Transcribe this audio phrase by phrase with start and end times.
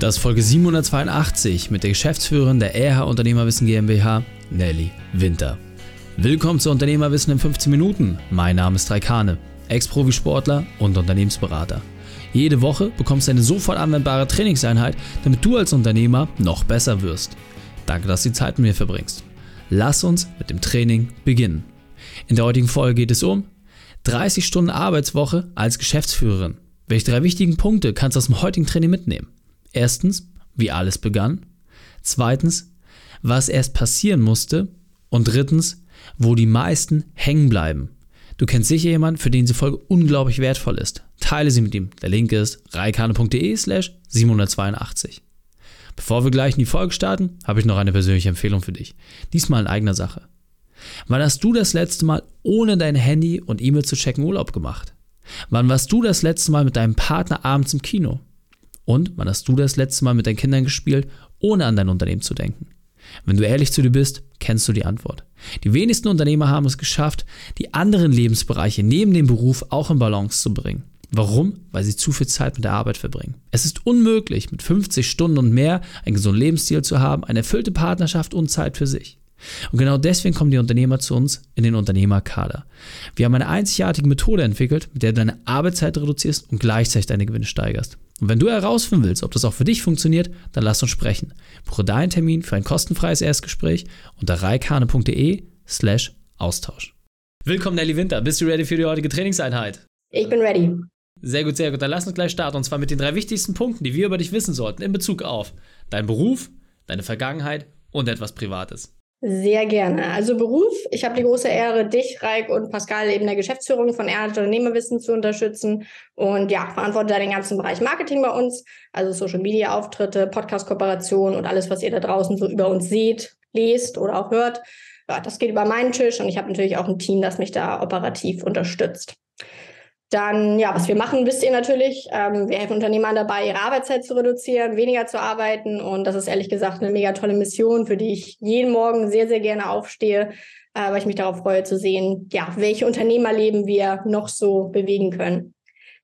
[0.00, 5.58] Das ist Folge 782 mit der Geschäftsführerin der RH Unternehmerwissen GmbH, Nelly Winter.
[6.16, 8.18] Willkommen zu Unternehmerwissen in 15 Minuten.
[8.30, 9.36] Mein Name ist Raikane,
[9.68, 11.82] Ex-Profisportler und Unternehmensberater.
[12.32, 17.36] Jede Woche bekommst du eine sofort anwendbare Trainingseinheit, damit du als Unternehmer noch besser wirst.
[17.84, 19.22] Danke, dass du die Zeit mit mir verbringst.
[19.68, 21.62] Lass uns mit dem Training beginnen.
[22.26, 23.44] In der heutigen Folge geht es um
[24.04, 26.56] 30 Stunden Arbeitswoche als Geschäftsführerin.
[26.88, 29.26] Welche drei wichtigen Punkte kannst du aus dem heutigen Training mitnehmen?
[29.72, 31.46] Erstens, wie alles begann.
[32.02, 32.72] Zweitens,
[33.22, 34.68] was erst passieren musste.
[35.08, 35.82] Und drittens,
[36.18, 37.90] wo die meisten hängen bleiben.
[38.36, 41.02] Du kennst sicher jemanden, für den diese Folge unglaublich wertvoll ist.
[41.20, 41.90] Teile sie mit ihm.
[42.00, 45.22] Der Link ist reikane.de slash 782.
[45.96, 48.94] Bevor wir gleich in die Folge starten, habe ich noch eine persönliche Empfehlung für dich.
[49.32, 50.22] Diesmal in eigener Sache.
[51.06, 54.94] Wann hast du das letzte Mal ohne dein Handy und E-Mail zu checken Urlaub gemacht?
[55.50, 58.20] Wann warst du das letzte Mal mit deinem Partner abends im Kino?
[58.90, 61.06] Und wann hast du das letzte Mal mit deinen Kindern gespielt,
[61.38, 62.66] ohne an dein Unternehmen zu denken?
[63.24, 65.22] Wenn du ehrlich zu dir bist, kennst du die Antwort.
[65.62, 67.24] Die wenigsten Unternehmer haben es geschafft,
[67.58, 70.82] die anderen Lebensbereiche neben dem Beruf auch in Balance zu bringen.
[71.12, 71.60] Warum?
[71.70, 73.36] Weil sie zu viel Zeit mit der Arbeit verbringen.
[73.52, 77.70] Es ist unmöglich, mit 50 Stunden und mehr einen gesunden Lebensstil zu haben, eine erfüllte
[77.70, 79.18] Partnerschaft und Zeit für sich.
[79.70, 82.66] Und genau deswegen kommen die Unternehmer zu uns in den Unternehmerkader.
[83.14, 87.24] Wir haben eine einzigartige Methode entwickelt, mit der du deine Arbeitszeit reduzierst und gleichzeitig deine
[87.24, 87.96] Gewinne steigerst.
[88.20, 91.32] Und wenn du herausfinden willst, ob das auch für dich funktioniert, dann lass uns sprechen.
[91.64, 93.86] Buche deinen Termin für ein kostenfreies Erstgespräch
[94.20, 96.94] unter reikane.de slash Austausch.
[97.44, 98.20] Willkommen, Nelly Winter.
[98.20, 99.86] Bist du ready für die heutige Trainingseinheit?
[100.12, 100.76] Ich bin ready.
[101.22, 101.80] Sehr gut, sehr gut.
[101.80, 102.56] Dann lass uns gleich starten.
[102.58, 105.22] Und zwar mit den drei wichtigsten Punkten, die wir über dich wissen sollten in Bezug
[105.22, 105.54] auf
[105.88, 106.50] deinen Beruf,
[106.86, 108.94] deine Vergangenheit und etwas Privates.
[109.22, 110.12] Sehr gerne.
[110.12, 114.08] Also Beruf, ich habe die große Ehre, dich, Reik und Pascal eben der Geschäftsführung von
[114.08, 119.12] Erhard Unternehmerwissen zu unterstützen und ja, verantworte da den ganzen Bereich Marketing bei uns, also
[119.12, 123.36] Social Media Auftritte, Podcast Kooperation und alles, was ihr da draußen so über uns seht,
[123.52, 124.62] lest oder auch hört.
[125.06, 127.50] Ja, das geht über meinen Tisch und ich habe natürlich auch ein Team, das mich
[127.50, 129.16] da operativ unterstützt.
[130.10, 132.08] Dann, ja, was wir machen, wisst ihr natürlich.
[132.10, 135.80] Ähm, wir helfen Unternehmern dabei, ihre Arbeitszeit zu reduzieren, weniger zu arbeiten.
[135.80, 139.28] Und das ist ehrlich gesagt eine mega tolle Mission, für die ich jeden Morgen sehr,
[139.28, 140.30] sehr gerne aufstehe,
[140.74, 145.10] äh, weil ich mich darauf freue zu sehen, ja, welche Unternehmerleben wir noch so bewegen
[145.10, 145.54] können.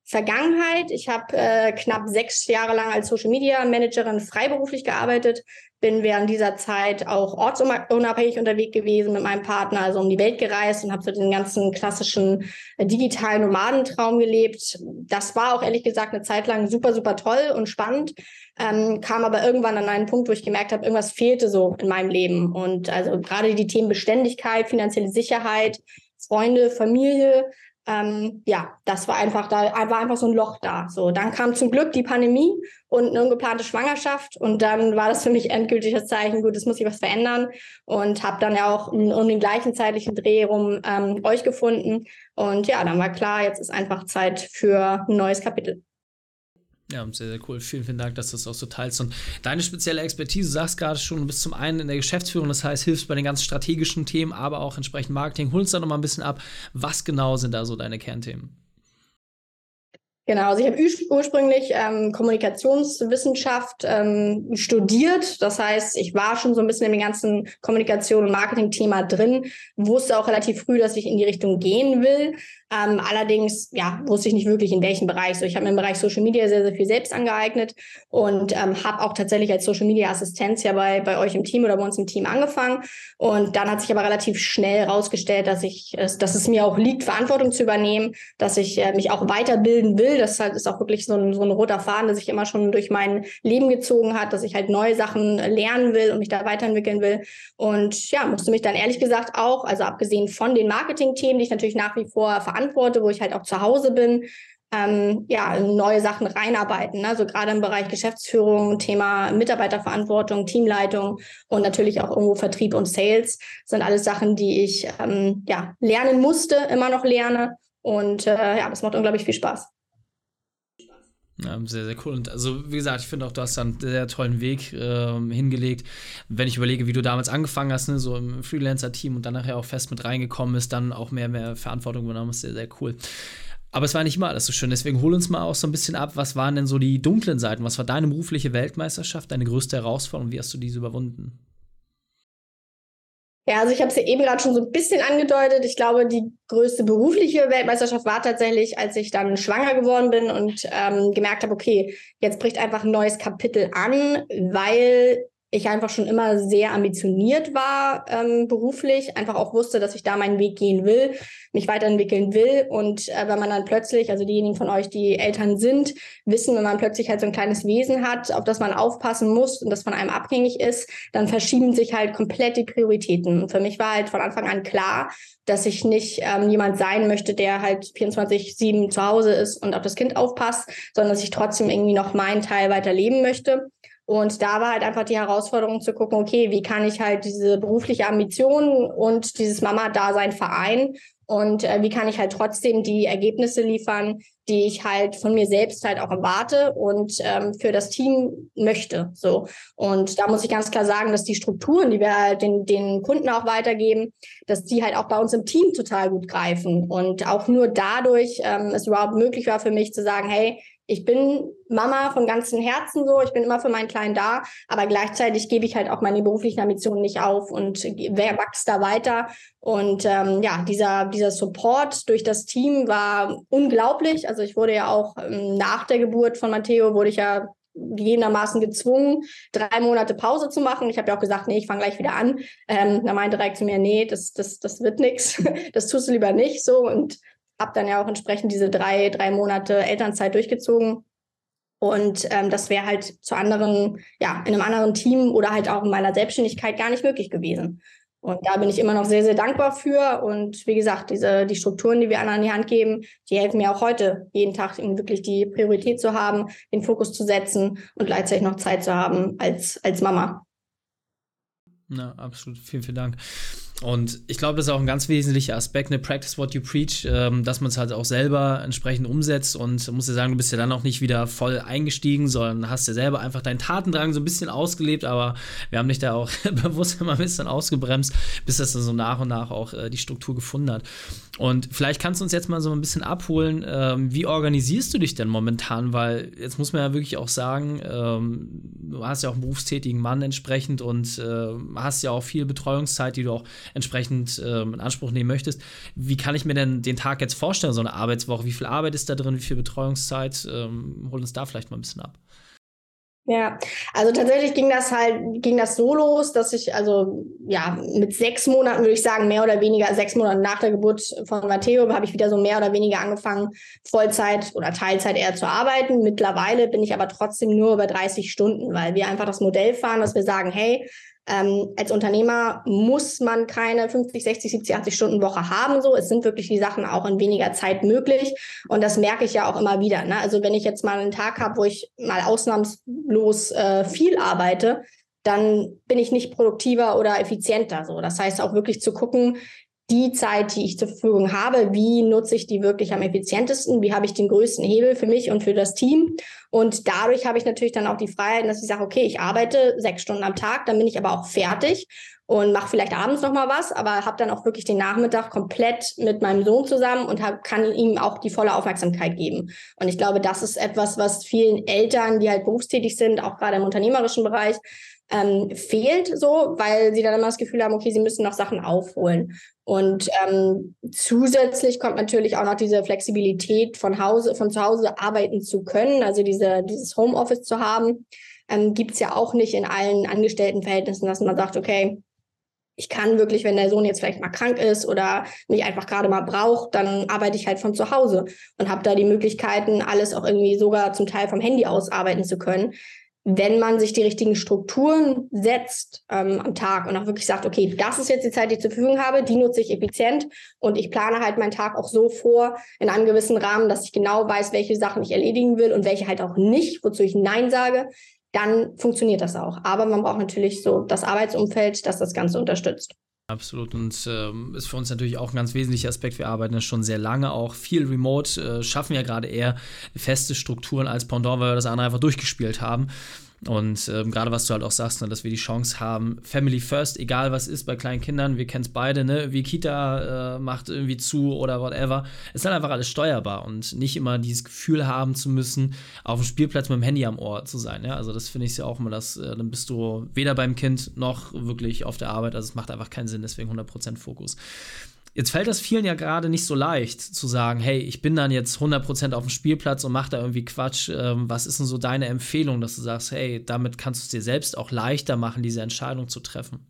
[0.08, 0.92] Vergangenheit.
[0.92, 5.42] Ich habe äh, knapp sechs Jahre lang als Social Media Managerin freiberuflich gearbeitet,
[5.80, 10.38] bin während dieser Zeit auch ortsunabhängig unterwegs gewesen mit meinem Partner, also um die Welt
[10.38, 14.78] gereist und habe so den ganzen klassischen äh, digitalen Nomadentraum gelebt.
[14.80, 18.14] Das war auch ehrlich gesagt eine Zeit lang super, super toll und spannend,
[18.60, 21.88] ähm, kam aber irgendwann an einen Punkt, wo ich gemerkt habe, irgendwas fehlte so in
[21.88, 22.52] meinem Leben.
[22.52, 25.80] Und also gerade die Themen Beständigkeit, finanzielle Sicherheit,
[26.16, 27.50] Freunde, Familie,
[27.86, 30.88] ähm, ja, das war einfach da, war einfach so ein Loch da.
[30.88, 32.52] So, dann kam zum Glück die Pandemie
[32.88, 36.66] und eine ungeplante Schwangerschaft und dann war das für mich endgültig das Zeichen, gut, es
[36.66, 37.48] muss sich was verändern
[37.84, 42.04] und habe dann ja auch um, den gleichen zeitlichen Dreh rum ähm, euch gefunden
[42.34, 45.82] und ja, dann war klar, jetzt ist einfach Zeit für ein neues Kapitel.
[46.92, 47.58] Ja, sehr, sehr cool.
[47.60, 49.00] Vielen, vielen Dank, dass du das auch so teilst.
[49.00, 52.46] Und deine spezielle Expertise, du sagst gerade schon, du bist zum einen in der Geschäftsführung,
[52.46, 55.50] das heißt, hilfst bei den ganzen strategischen Themen, aber auch entsprechend Marketing.
[55.50, 56.40] Hol uns da nochmal ein bisschen ab.
[56.74, 58.56] Was genau sind da so deine Kernthemen?
[60.28, 65.40] Genau, also ich habe ursprünglich ähm, Kommunikationswissenschaft ähm, studiert.
[65.40, 70.18] Das heißt, ich war schon so ein bisschen im ganzen Kommunikation- und Marketing-Thema drin, wusste
[70.18, 72.34] auch relativ früh, dass ich in die Richtung gehen will.
[72.72, 75.38] Ähm, allerdings, ja, wusste ich nicht wirklich in welchem Bereich.
[75.38, 77.74] So, ich habe mir im Bereich Social Media sehr, sehr viel selbst angeeignet
[78.08, 81.62] und ähm, habe auch tatsächlich als Social Media Assistenz ja bei, bei euch im Team
[81.64, 82.82] oder bei uns im Team angefangen.
[83.18, 87.04] Und dann hat sich aber relativ schnell herausgestellt, dass ich, dass es mir auch liegt,
[87.04, 90.18] Verantwortung zu übernehmen, dass ich äh, mich auch weiterbilden will.
[90.18, 92.72] Das halt ist auch wirklich so ein, so ein roter Faden, der sich immer schon
[92.72, 96.44] durch mein Leben gezogen hat, dass ich halt neue Sachen lernen will und mich da
[96.44, 97.22] weiterentwickeln will.
[97.54, 101.50] Und ja, musste mich dann ehrlich gesagt auch, also abgesehen von den Marketing-Themen, die ich
[101.50, 104.24] natürlich nach wie vor verantworte, wo ich halt auch zu Hause bin,
[104.72, 107.02] ähm, ja, neue Sachen reinarbeiten.
[107.02, 107.08] Ne?
[107.08, 111.18] Also gerade im Bereich Geschäftsführung, Thema Mitarbeiterverantwortung, Teamleitung
[111.48, 116.20] und natürlich auch irgendwo Vertrieb und Sales sind alles Sachen, die ich ähm, ja, lernen
[116.20, 117.56] musste, immer noch lerne.
[117.82, 119.68] Und äh, ja, das macht unglaublich viel Spaß.
[121.42, 122.14] Ja, sehr, sehr cool.
[122.14, 125.12] Und also, wie gesagt, ich finde auch, du hast da einen sehr tollen Weg äh,
[125.30, 125.86] hingelegt.
[126.28, 129.58] Wenn ich überlege, wie du damals angefangen hast, ne, so im Freelancer-Team und dann nachher
[129.58, 132.96] auch fest mit reingekommen bist, dann auch mehr, mehr Verantwortung übernommen ist, sehr, sehr cool.
[133.70, 134.70] Aber es war nicht immer alles so schön.
[134.70, 137.38] Deswegen hol uns mal auch so ein bisschen ab, was waren denn so die dunklen
[137.38, 137.64] Seiten?
[137.64, 140.32] Was war deine berufliche Weltmeisterschaft, deine größte Herausforderung?
[140.32, 141.38] Wie hast du diese überwunden?
[143.48, 145.64] Ja, also ich habe es ja eben gerade schon so ein bisschen angedeutet.
[145.64, 150.68] Ich glaube, die größte berufliche Weltmeisterschaft war tatsächlich, als ich dann schwanger geworden bin und
[150.72, 156.06] ähm, gemerkt habe, okay, jetzt bricht einfach ein neues Kapitel an, weil ich einfach schon
[156.06, 160.84] immer sehr ambitioniert war ähm, beruflich, einfach auch wusste, dass ich da meinen Weg gehen
[160.84, 161.14] will,
[161.52, 162.66] mich weiterentwickeln will.
[162.68, 165.94] Und äh, wenn man dann plötzlich, also diejenigen von euch, die Eltern sind,
[166.24, 169.62] wissen, wenn man plötzlich halt so ein kleines Wesen hat, auf das man aufpassen muss
[169.62, 173.42] und das von einem abhängig ist, dann verschieben sich halt komplett die Prioritäten.
[173.42, 175.10] Und für mich war halt von Anfang an klar,
[175.46, 179.82] dass ich nicht ähm, jemand sein möchte, der halt 24-7 zu Hause ist und auf
[179.82, 183.70] das Kind aufpasst, sondern dass ich trotzdem irgendwie noch meinen Teil weiterleben möchte.
[184.06, 187.58] Und da war halt einfach die Herausforderung zu gucken, okay, wie kann ich halt diese
[187.58, 190.94] berufliche Ambition und dieses Mama-Dasein vereinen
[191.26, 195.46] und äh, wie kann ich halt trotzdem die Ergebnisse liefern, die ich halt von mir
[195.46, 199.10] selbst halt auch erwarte und ähm, für das Team möchte.
[199.14, 199.48] So.
[199.74, 203.02] Und da muss ich ganz klar sagen, dass die Strukturen, die wir halt den, den
[203.02, 204.12] Kunden auch weitergeben,
[204.46, 206.88] dass die halt auch bei uns im Team total gut greifen.
[206.88, 211.04] Und auch nur dadurch ähm, es überhaupt möglich war für mich zu sagen, hey, ich
[211.04, 215.48] bin Mama von ganzem Herzen so, ich bin immer für meinen Kleinen da, aber gleichzeitig
[215.48, 219.28] gebe ich halt auch meine beruflichen Ambitionen nicht auf und wächst da weiter.
[219.60, 224.28] Und ähm, ja, dieser, dieser Support durch das Team war unglaublich.
[224.28, 228.60] Also ich wurde ja auch ähm, nach der Geburt von Matteo, wurde ich ja gegebenermaßen
[228.60, 230.88] gezwungen, drei Monate Pause zu machen.
[230.88, 232.38] Ich habe ja auch gesagt, nee, ich fange gleich wieder an.
[232.68, 235.42] Ähm, da meinte direkt zu mir, nee, das, das, das wird nichts.
[235.72, 236.86] Das tust du lieber nicht so.
[236.86, 237.18] Und
[237.60, 241.04] habe dann ja auch entsprechend diese drei, drei Monate Elternzeit durchgezogen.
[241.78, 245.84] Und ähm, das wäre halt zu anderen, ja, in einem anderen Team oder halt auch
[245.84, 247.82] in meiner Selbstständigkeit gar nicht möglich gewesen.
[248.20, 250.22] Und da bin ich immer noch sehr, sehr dankbar für.
[250.24, 253.58] Und wie gesagt, diese, die Strukturen, die wir anderen an die Hand geben, die helfen
[253.58, 258.06] mir auch heute, jeden Tag wirklich die Priorität zu haben, den Fokus zu setzen und
[258.06, 260.44] gleichzeitig noch Zeit zu haben als, als Mama.
[261.88, 262.58] Ja, absolut.
[262.58, 263.16] Vielen, vielen Dank.
[263.82, 267.06] Und ich glaube, das ist auch ein ganz wesentlicher Aspekt, eine Practice what you preach,
[267.10, 270.50] ähm, dass man es halt auch selber entsprechend umsetzt und muss ja sagen, du bist
[270.50, 274.20] ja dann auch nicht wieder voll eingestiegen, sondern hast ja selber einfach deinen Tatendrang so
[274.20, 275.34] ein bisschen ausgelebt, aber
[275.68, 278.14] wir haben dich da auch bewusst immer ein bisschen ausgebremst,
[278.46, 280.82] bis das dann so nach und nach auch äh, die Struktur gefunden hat.
[281.36, 284.98] Und vielleicht kannst du uns jetzt mal so ein bisschen abholen, ähm, wie organisierst du
[284.98, 285.92] dich denn momentan?
[285.92, 288.48] Weil jetzt muss man ja wirklich auch sagen, ähm,
[288.90, 293.16] du hast ja auch einen berufstätigen Mann entsprechend und äh, hast ja auch viel Betreuungszeit,
[293.16, 293.44] die du auch
[293.74, 295.60] entsprechend ähm, in Anspruch nehmen möchtest.
[295.94, 298.44] Wie kann ich mir denn den Tag jetzt vorstellen, so eine Arbeitswoche?
[298.44, 299.36] Wie viel Arbeit ist da drin?
[299.36, 300.46] Wie viel Betreuungszeit?
[300.50, 302.18] Ähm, hol uns da vielleicht mal ein bisschen ab.
[303.28, 303.58] Ja,
[303.92, 308.46] also tatsächlich ging das halt, ging das so los, dass ich also ja mit sechs
[308.46, 312.04] Monaten würde ich sagen, mehr oder weniger sechs Monate nach der Geburt von Matteo habe
[312.04, 313.48] ich wieder so mehr oder weniger angefangen,
[313.90, 316.04] Vollzeit oder Teilzeit eher zu arbeiten.
[316.04, 320.00] Mittlerweile bin ich aber trotzdem nur über 30 Stunden, weil wir einfach das Modell fahren,
[320.00, 320.88] dass wir sagen, hey,
[321.28, 325.82] ähm, als Unternehmer muss man keine 50, 60, 70, 80 Stunden Woche haben.
[325.82, 328.34] So, es sind wirklich die Sachen auch in weniger Zeit möglich.
[328.68, 330.04] Und das merke ich ja auch immer wieder.
[330.04, 330.18] Ne?
[330.18, 334.82] Also wenn ich jetzt mal einen Tag habe, wo ich mal ausnahmslos äh, viel arbeite,
[335.24, 337.84] dann bin ich nicht produktiver oder effizienter.
[337.84, 339.38] So, das heißt auch wirklich zu gucken,
[339.90, 343.92] die Zeit, die ich zur Verfügung habe, wie nutze ich die wirklich am effizientesten, wie
[343.92, 346.16] habe ich den größten Hebel für mich und für das Team.
[346.50, 349.76] Und dadurch habe ich natürlich dann auch die Freiheit, dass ich sage, okay, ich arbeite
[349.78, 351.86] sechs Stunden am Tag, dann bin ich aber auch fertig
[352.26, 355.92] und mache vielleicht abends noch mal was, aber habe dann auch wirklich den Nachmittag komplett
[355.98, 359.50] mit meinem Sohn zusammen und hab, kann ihm auch die volle Aufmerksamkeit geben.
[359.76, 363.56] Und ich glaube, das ist etwas, was vielen Eltern, die halt berufstätig sind, auch gerade
[363.56, 364.56] im unternehmerischen Bereich,
[365.10, 368.58] ähm, fehlt so, weil sie dann immer das Gefühl haben, okay, sie müssen noch Sachen
[368.58, 369.38] aufholen.
[369.68, 375.42] Und ähm, zusätzlich kommt natürlich auch noch diese Flexibilität von Hause, von zu Hause arbeiten
[375.42, 378.06] zu können, also diese, dieses Homeoffice zu haben.
[378.48, 382.00] Ähm, Gibt es ja auch nicht in allen Angestelltenverhältnissen, dass man sagt, okay,
[382.76, 386.08] ich kann wirklich, wenn der Sohn jetzt vielleicht mal krank ist oder mich einfach gerade
[386.08, 388.26] mal braucht, dann arbeite ich halt von zu Hause
[388.58, 392.22] und habe da die Möglichkeiten, alles auch irgendwie sogar zum Teil vom Handy aus arbeiten
[392.22, 392.72] zu können
[393.28, 397.74] wenn man sich die richtigen Strukturen setzt ähm, am Tag und auch wirklich sagt, okay,
[397.76, 400.28] das ist jetzt die Zeit, die ich zur Verfügung habe, die nutze ich effizient
[400.60, 403.90] und ich plane halt meinen Tag auch so vor in einem gewissen Rahmen, dass ich
[403.90, 407.50] genau weiß, welche Sachen ich erledigen will und welche halt auch nicht, wozu ich Nein
[407.50, 407.88] sage,
[408.30, 409.58] dann funktioniert das auch.
[409.64, 412.94] Aber man braucht natürlich so das Arbeitsumfeld, das das Ganze unterstützt.
[413.28, 416.16] Absolut und ähm, ist für uns natürlich auch ein ganz wesentlicher Aspekt.
[416.18, 419.56] Wir arbeiten ja schon sehr lange auch viel remote, äh, schaffen ja gerade eher
[419.96, 422.86] feste Strukturen als Pendant, weil wir das andere einfach durchgespielt haben.
[423.44, 426.58] Und ähm, gerade was du halt auch sagst, ne, dass wir die Chance haben, Family
[426.58, 430.38] First, egal was ist bei kleinen Kindern, wir kennen es beide, ne, wie Kita äh,
[430.38, 432.04] macht irgendwie zu oder whatever.
[432.32, 436.20] Es ist halt einfach alles steuerbar und nicht immer dieses Gefühl haben zu müssen, auf
[436.20, 437.84] dem Spielplatz mit dem Handy am Ohr zu sein.
[437.84, 437.96] Ja?
[437.96, 440.96] Also das finde ich ja auch immer, dass äh, dann bist du weder beim Kind
[440.96, 442.34] noch wirklich auf der Arbeit.
[442.34, 444.36] Also es macht einfach keinen Sinn, deswegen 100% Fokus.
[445.16, 448.30] Jetzt fällt das vielen ja gerade nicht so leicht zu sagen, hey, ich bin dann
[448.30, 450.90] jetzt 100% auf dem Spielplatz und mache da irgendwie Quatsch.
[450.90, 454.10] Ähm, was ist denn so deine Empfehlung, dass du sagst, hey, damit kannst du es
[454.10, 456.66] dir selbst auch leichter machen, diese Entscheidung zu treffen?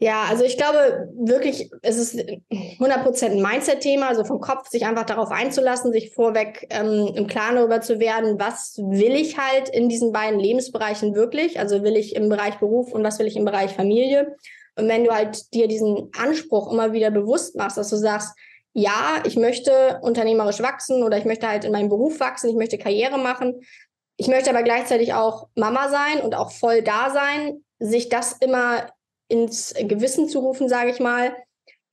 [0.00, 2.18] Ja, also ich glaube wirklich, es ist
[2.50, 7.54] 100% ein Mindset-Thema, also vom Kopf sich einfach darauf einzulassen, sich vorweg ähm, im Klaren
[7.54, 12.16] darüber zu werden, was will ich halt in diesen beiden Lebensbereichen wirklich, also will ich
[12.16, 14.36] im Bereich Beruf und was will ich im Bereich Familie
[14.78, 18.36] und wenn du halt dir diesen Anspruch immer wieder bewusst machst, dass du sagst,
[18.72, 22.78] ja, ich möchte unternehmerisch wachsen oder ich möchte halt in meinem Beruf wachsen, ich möchte
[22.78, 23.60] Karriere machen,
[24.16, 28.92] ich möchte aber gleichzeitig auch Mama sein und auch voll da sein, sich das immer
[29.28, 31.34] ins Gewissen zu rufen, sage ich mal,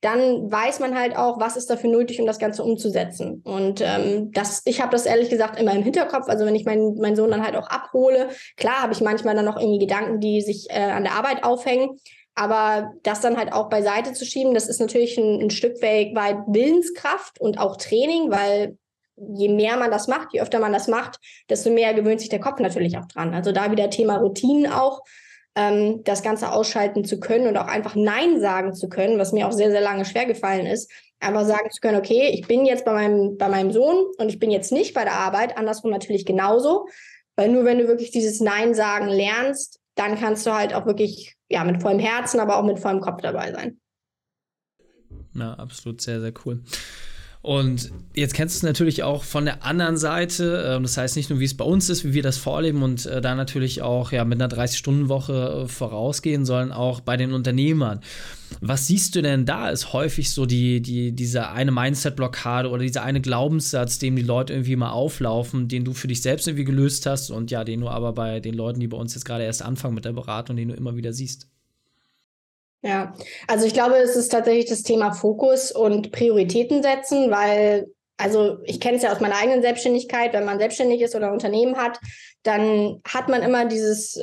[0.02, 3.42] dann weiß man halt auch, was ist dafür nötig, um das Ganze umzusetzen.
[3.44, 6.28] Und ähm, das, ich habe das ehrlich gesagt immer im Hinterkopf.
[6.28, 9.46] Also wenn ich meinen meinen Sohn dann halt auch abhole, klar habe ich manchmal dann
[9.46, 12.00] noch irgendwie Gedanken, die sich äh, an der Arbeit aufhängen.
[12.36, 16.38] Aber das dann halt auch beiseite zu schieben, das ist natürlich ein, ein Stück weit
[16.48, 18.78] Willenskraft und auch Training, weil
[19.16, 22.42] je mehr man das macht, je öfter man das macht, desto mehr gewöhnt sich der
[22.42, 23.34] Kopf natürlich auch dran.
[23.34, 25.02] Also da wieder Thema Routinen auch,
[25.56, 29.48] ähm, das Ganze ausschalten zu können und auch einfach Nein sagen zu können, was mir
[29.48, 30.92] auch sehr, sehr lange schwer gefallen ist.
[31.22, 34.40] Aber sagen zu können, okay, ich bin jetzt bei meinem, bei meinem Sohn und ich
[34.40, 36.88] bin jetzt nicht bei der Arbeit, andersrum natürlich genauso.
[37.38, 41.36] Weil nur wenn du wirklich dieses Nein sagen lernst, dann kannst du halt auch wirklich
[41.50, 43.80] ja, mit vollem Herzen, aber auch mit vollem Kopf dabei sein.
[45.34, 46.62] Ja, absolut sehr, sehr cool.
[47.46, 50.66] Und jetzt kennst du es natürlich auch von der anderen Seite.
[50.68, 53.06] Ähm, das heißt nicht nur, wie es bei uns ist, wie wir das vorleben und
[53.06, 58.00] äh, da natürlich auch ja, mit einer 30-Stunden-Woche äh, vorausgehen, sollen auch bei den Unternehmern.
[58.62, 63.04] Was siehst du denn da ist häufig so die, die, diese eine Mindset-Blockade oder dieser
[63.04, 67.06] eine Glaubenssatz, dem die Leute irgendwie mal auflaufen, den du für dich selbst irgendwie gelöst
[67.06, 69.62] hast und ja, den du aber bei den Leuten, die bei uns jetzt gerade erst
[69.62, 71.48] anfangen mit der Beratung, den du immer wieder siehst?
[72.82, 73.14] Ja,
[73.48, 78.80] also ich glaube, es ist tatsächlich das Thema Fokus und Prioritäten setzen, weil, also ich
[78.80, 82.00] kenne es ja aus meiner eigenen Selbstständigkeit, wenn man selbstständig ist oder ein Unternehmen hat,
[82.44, 84.20] dann hat man immer dieses,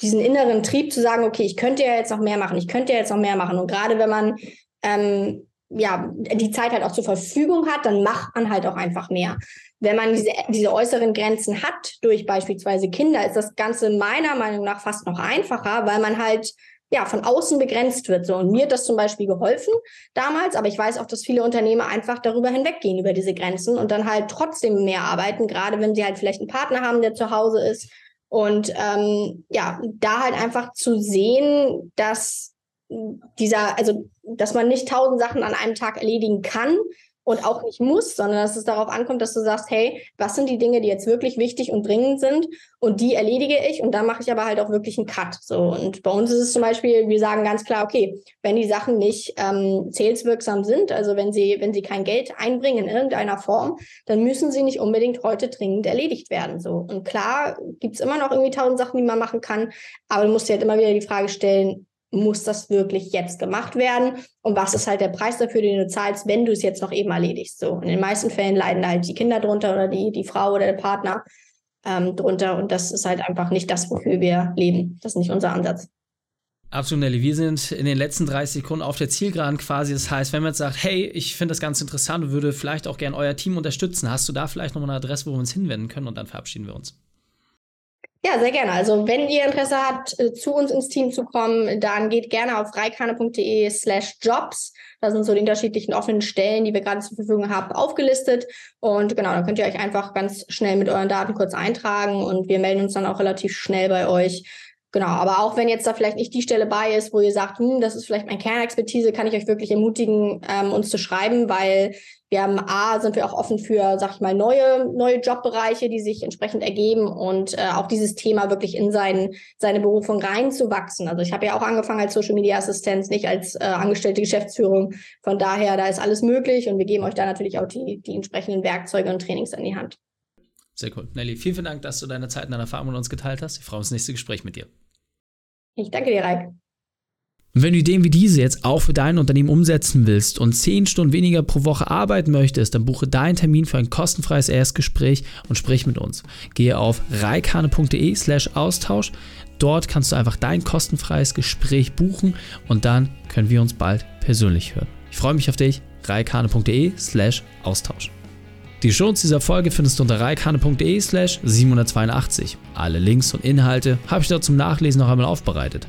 [0.00, 2.94] diesen inneren Trieb zu sagen, okay, ich könnte ja jetzt noch mehr machen, ich könnte
[2.94, 3.58] ja jetzt noch mehr machen.
[3.58, 4.36] Und gerade wenn man
[4.82, 9.10] ähm, ja die Zeit halt auch zur Verfügung hat, dann macht man halt auch einfach
[9.10, 9.36] mehr.
[9.78, 14.64] Wenn man diese, diese äußeren Grenzen hat durch beispielsweise Kinder, ist das Ganze meiner Meinung
[14.64, 16.50] nach fast noch einfacher, weil man halt
[16.96, 18.24] ja, von außen begrenzt wird.
[18.24, 18.36] So.
[18.36, 19.74] Und mir hat das zum Beispiel geholfen
[20.14, 23.90] damals, aber ich weiß auch, dass viele Unternehmer einfach darüber hinweggehen, über diese Grenzen und
[23.90, 27.30] dann halt trotzdem mehr arbeiten, gerade wenn sie halt vielleicht einen Partner haben, der zu
[27.30, 27.90] Hause ist.
[28.28, 32.54] Und ähm, ja, da halt einfach zu sehen, dass
[32.88, 36.78] dieser, also dass man nicht tausend Sachen an einem Tag erledigen kann,
[37.26, 40.48] und auch nicht muss, sondern dass es darauf ankommt, dass du sagst, hey, was sind
[40.48, 42.46] die Dinge, die jetzt wirklich wichtig und dringend sind
[42.78, 45.36] und die erledige ich und dann mache ich aber halt auch wirklich einen Cut.
[45.40, 48.68] So und bei uns ist es zum Beispiel, wir sagen ganz klar, okay, wenn die
[48.68, 53.38] Sachen nicht ähm, saleswirksam sind, also wenn sie wenn sie kein Geld einbringen in irgendeiner
[53.38, 56.60] Form, dann müssen sie nicht unbedingt heute dringend erledigt werden.
[56.60, 59.72] So und klar gibt's immer noch irgendwie tausend Sachen, die man machen kann,
[60.08, 63.76] aber du musst dir halt immer wieder die Frage stellen, muss das wirklich jetzt gemacht
[63.76, 64.18] werden?
[64.42, 66.92] Und was ist halt der Preis dafür, den du zahlst, wenn du es jetzt noch
[66.92, 67.58] eben erledigst?
[67.58, 67.80] So.
[67.80, 70.74] in den meisten Fällen leiden halt die Kinder drunter oder die, die Frau oder der
[70.74, 71.24] Partner
[71.84, 72.56] ähm, drunter.
[72.56, 74.98] Und das ist halt einfach nicht das, wofür wir leben.
[75.02, 75.88] Das ist nicht unser Ansatz.
[76.70, 77.22] Absolut, Nelly.
[77.22, 79.92] Wir sind in den letzten 30 Sekunden auf der Zielgeraden quasi.
[79.92, 82.88] Das heißt, wenn man jetzt sagt, hey, ich finde das ganz interessant und würde vielleicht
[82.88, 85.52] auch gerne euer Team unterstützen, hast du da vielleicht noch eine Adresse, wo wir uns
[85.52, 86.98] hinwenden können und dann verabschieden wir uns.
[88.24, 88.72] Ja, sehr gerne.
[88.72, 92.58] Also wenn ihr Interesse habt, äh, zu uns ins Team zu kommen, dann geht gerne
[92.58, 94.72] auf reikane.de slash jobs.
[95.00, 98.46] Da sind so die unterschiedlichen offenen Stellen, die wir gerade zur Verfügung haben, aufgelistet.
[98.80, 102.48] Und genau, dann könnt ihr euch einfach ganz schnell mit euren Daten kurz eintragen und
[102.48, 104.44] wir melden uns dann auch relativ schnell bei euch.
[104.92, 107.58] Genau, aber auch wenn jetzt da vielleicht nicht die Stelle bei ist, wo ihr sagt,
[107.58, 111.48] hm, das ist vielleicht meine Kernexpertise, kann ich euch wirklich ermutigen, ähm, uns zu schreiben,
[111.48, 111.94] weil
[112.28, 116.00] wir haben A, sind wir auch offen für, sag ich mal, neue, neue Jobbereiche, die
[116.00, 121.06] sich entsprechend ergeben und äh, auch dieses Thema wirklich in sein, seine Berufung reinzuwachsen.
[121.06, 124.94] Also ich habe ja auch angefangen als Social Media Assistenz, nicht als äh, angestellte Geschäftsführung.
[125.22, 128.16] Von daher, da ist alles möglich und wir geben euch da natürlich auch die, die
[128.16, 129.96] entsprechenden Werkzeuge und Trainings an die Hand.
[130.74, 131.08] Sehr cool.
[131.14, 133.58] Nelly, vielen, vielen Dank, dass du deine Zeit und deine Erfahrungen mit uns geteilt hast.
[133.58, 134.66] Ich freue mich auf das nächste Gespräch mit dir.
[135.76, 136.50] Ich danke dir, Raik.
[137.56, 140.84] Und wenn du Ideen wie diese jetzt auch für dein Unternehmen umsetzen willst und 10
[140.84, 145.56] Stunden weniger pro Woche arbeiten möchtest, dann buche deinen Termin für ein kostenfreies Erstgespräch und
[145.56, 146.22] sprich mit uns.
[146.52, 149.10] Gehe auf reikane.de slash Austausch.
[149.58, 152.34] Dort kannst du einfach dein kostenfreies Gespräch buchen
[152.68, 154.88] und dann können wir uns bald persönlich hören.
[155.10, 155.80] Ich freue mich auf dich.
[156.04, 158.10] reikane.de slash Austausch.
[158.82, 162.58] Die Shows dieser Folge findest du unter reikane.de slash 782.
[162.74, 165.88] Alle Links und Inhalte habe ich dort zum Nachlesen noch einmal aufbereitet.